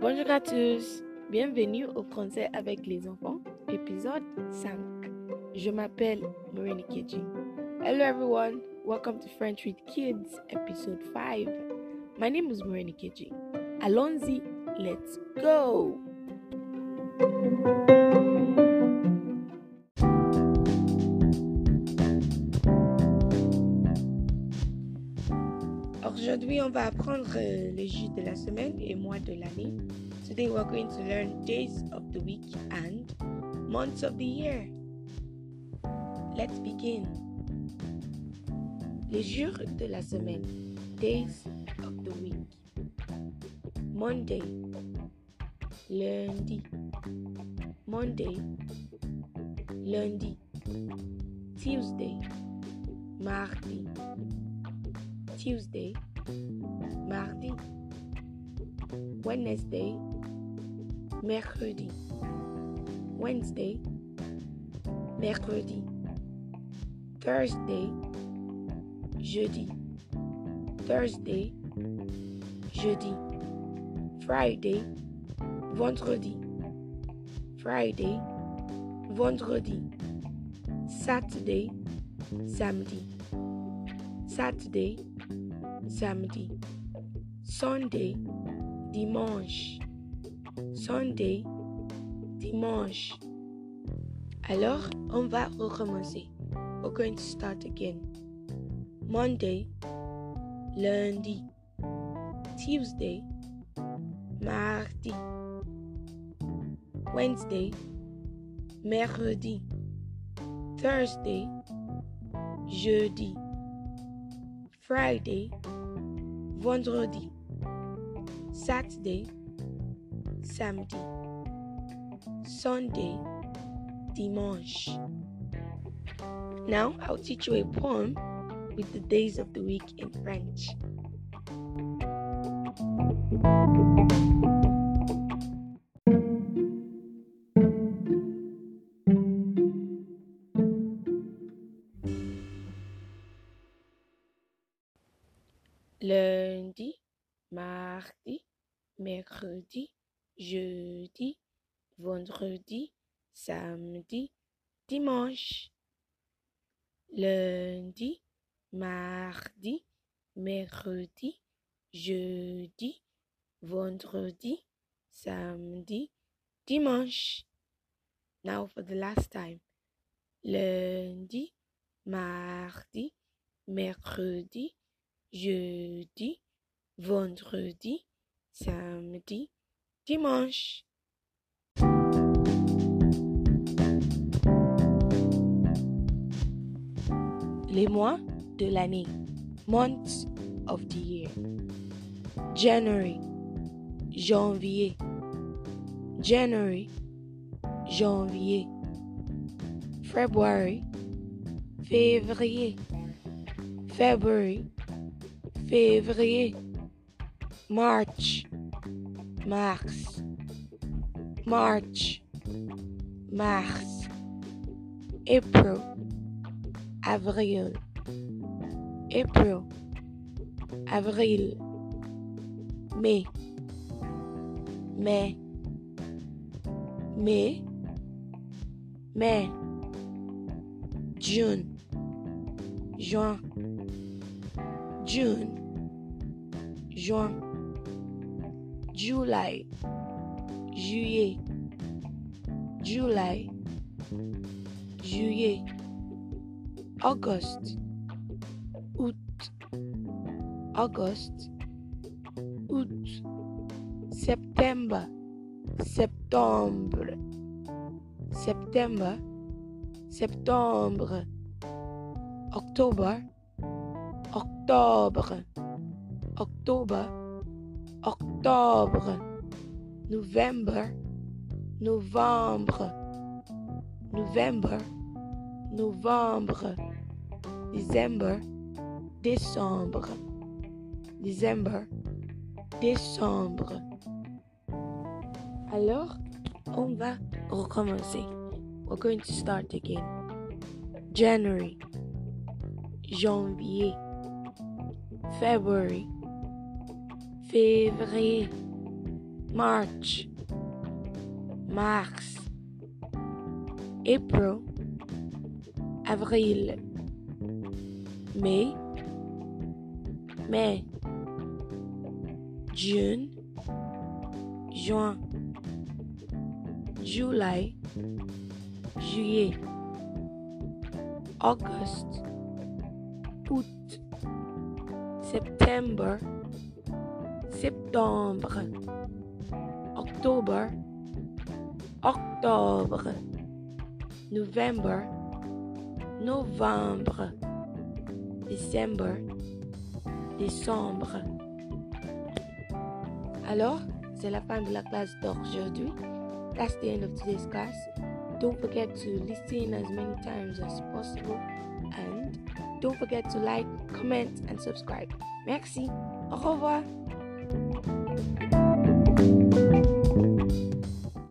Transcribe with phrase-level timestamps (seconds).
[0.00, 3.40] Bonjour à tous, bienvenue au français avec les enfants,
[3.72, 4.72] épisode 5.
[5.54, 6.20] Je m'appelle
[6.52, 7.22] Maureen Keji.
[7.82, 11.48] Hello everyone, welcome to French with Kids, episode 5.
[12.18, 13.32] My name is Maureen Keji.
[13.80, 14.42] Allons-y,
[14.78, 15.98] let's go!
[26.64, 29.74] On va apprendre euh, les jours de la semaine et mois de l'année.
[30.26, 33.12] Today, we're going to learn days of the week and
[33.68, 34.66] months of the year.
[36.34, 37.04] Let's begin.
[39.10, 40.42] Les jours de la semaine.
[40.96, 41.44] Days
[41.82, 42.48] of the week.
[43.92, 44.42] Monday.
[45.90, 46.62] Lundi.
[47.86, 48.40] Monday.
[49.70, 50.38] Lundi.
[51.60, 52.18] Tuesday.
[53.20, 53.86] Mardi.
[55.36, 55.92] Tuesday,
[57.08, 57.52] mardi,
[59.24, 59.94] Wednesday,
[61.22, 61.90] mercredi,
[63.18, 63.78] Wednesday,
[65.18, 65.82] mercredi,
[67.20, 67.90] Thursday,
[69.18, 69.68] jeudi,
[70.86, 71.52] Thursday,
[72.72, 73.14] jeudi,
[74.26, 74.84] Friday,
[75.72, 76.36] vendredi,
[77.62, 78.20] Friday,
[79.10, 79.82] vendredi,
[80.88, 81.70] Saturday,
[82.46, 83.02] samedi,
[84.26, 84.98] Saturday,
[85.88, 86.50] samedi.
[87.42, 88.14] Sunday,
[88.90, 89.80] dimanche.
[90.74, 91.44] Sunday,
[92.38, 93.14] dimanche.
[94.48, 96.28] Alors, on va recommencer.
[96.82, 98.00] We're going to start again.
[99.06, 99.68] Monday,
[100.76, 101.42] lundi.
[102.58, 103.22] Tuesday,
[104.40, 105.14] mardi.
[107.14, 107.72] Wednesday,
[108.82, 109.62] mercredi.
[110.78, 111.48] Thursday,
[112.68, 113.34] jeudi.
[114.86, 115.50] Friday,
[116.58, 117.30] vendredi,
[118.52, 119.26] Saturday,
[120.42, 121.00] samedi,
[122.46, 123.18] Sunday,
[124.12, 124.90] dimanche.
[126.68, 128.14] Now I'll teach you a poem
[128.76, 130.68] with the days of the week in French.
[146.04, 147.00] Lundi,
[147.50, 148.36] mardi,
[148.98, 149.90] mercredi,
[150.36, 151.38] jeudi,
[151.96, 152.92] vendredi,
[153.32, 154.30] samedi,
[154.86, 155.70] dimanche.
[157.08, 158.20] Lundi,
[158.72, 159.86] mardi,
[160.36, 161.40] mercredi,
[161.90, 163.00] jeudi,
[163.62, 164.62] vendredi,
[165.10, 166.10] samedi,
[166.66, 167.46] dimanche.
[168.42, 169.60] Now for the last time.
[170.42, 171.54] Lundi,
[172.04, 173.14] mardi,
[173.66, 174.74] mercredi,
[175.34, 176.40] jeudi,
[176.96, 178.06] vendredi,
[178.52, 179.50] samedi,
[180.06, 180.84] dimanche.
[187.68, 188.20] Les mois
[188.58, 189.06] de l'année.
[189.66, 190.26] Months
[190.68, 191.30] of the year.
[192.54, 193.18] January.
[194.10, 194.96] Janvier.
[196.20, 196.88] January.
[197.90, 198.68] Janvier.
[200.04, 200.84] February.
[201.82, 202.76] Février.
[203.96, 204.70] February
[205.74, 206.54] février,
[207.68, 208.46] March,
[209.44, 210.22] mars,
[211.44, 212.22] March,
[213.32, 214.06] mars,
[215.26, 215.82] April,
[217.04, 217.72] avril,
[219.10, 219.66] April,
[220.86, 221.56] avril,
[222.94, 223.24] mai,
[224.96, 225.36] mai,
[227.16, 227.62] mai,
[229.12, 229.50] mai,
[231.18, 231.76] June,
[232.96, 233.40] juin,
[235.04, 235.63] June,
[236.94, 237.40] juin,
[238.94, 239.66] July,
[240.72, 241.38] juillet,
[242.82, 243.50] July,
[245.02, 245.64] juillet,
[247.02, 247.78] August,
[248.98, 249.16] août,
[250.74, 251.50] August,
[252.68, 253.22] août,
[254.12, 255.08] September,
[255.80, 257.16] septembre,
[258.32, 259.18] septembre,
[260.08, 261.24] septembre,
[262.52, 263.16] October,
[264.32, 265.44] octobre,
[266.36, 267.08] octobre,
[268.02, 269.20] octobre,
[270.08, 270.92] November,
[271.80, 272.92] novembre,
[274.12, 274.78] november,
[275.72, 276.74] novembre,
[277.72, 278.40] December,
[279.22, 280.08] décembre,
[281.20, 281.86] December,
[282.80, 283.80] décembre.
[285.72, 286.16] Alors,
[286.76, 287.16] on va
[287.50, 288.24] recommencer.
[288.86, 290.04] We're going to start again.
[291.12, 291.78] January,
[293.08, 293.94] janvier,
[295.40, 296.06] February,
[297.54, 298.48] février,
[299.52, 300.28] March,
[301.68, 302.40] mars,
[304.04, 304.58] April,
[306.04, 306.74] avril,
[308.34, 308.74] mai,
[310.48, 310.84] mai,
[312.74, 313.28] June,
[314.72, 315.16] juin,
[317.04, 317.76] juillet,
[318.98, 319.54] juillet,
[321.38, 322.24] August,
[323.48, 324.00] août,
[325.22, 326.18] septembre,
[327.54, 328.62] septembre,
[329.96, 330.70] octobre,
[332.02, 333.14] octobre,
[334.30, 335.02] novembre,
[336.20, 337.30] novembre,
[338.48, 339.16] décembre,
[340.38, 341.16] décembre.
[343.48, 343.80] Alors,
[344.14, 345.92] c'est la fin de la classe d'aujourd'hui.
[346.56, 347.74] That's the end of today's class.
[348.40, 351.38] Don't forget to listen as many times as possible
[351.96, 352.36] and
[352.80, 355.12] don't forget to like, comment and subscribe.
[355.46, 355.88] Merci.
[356.30, 356.82] Au revoir.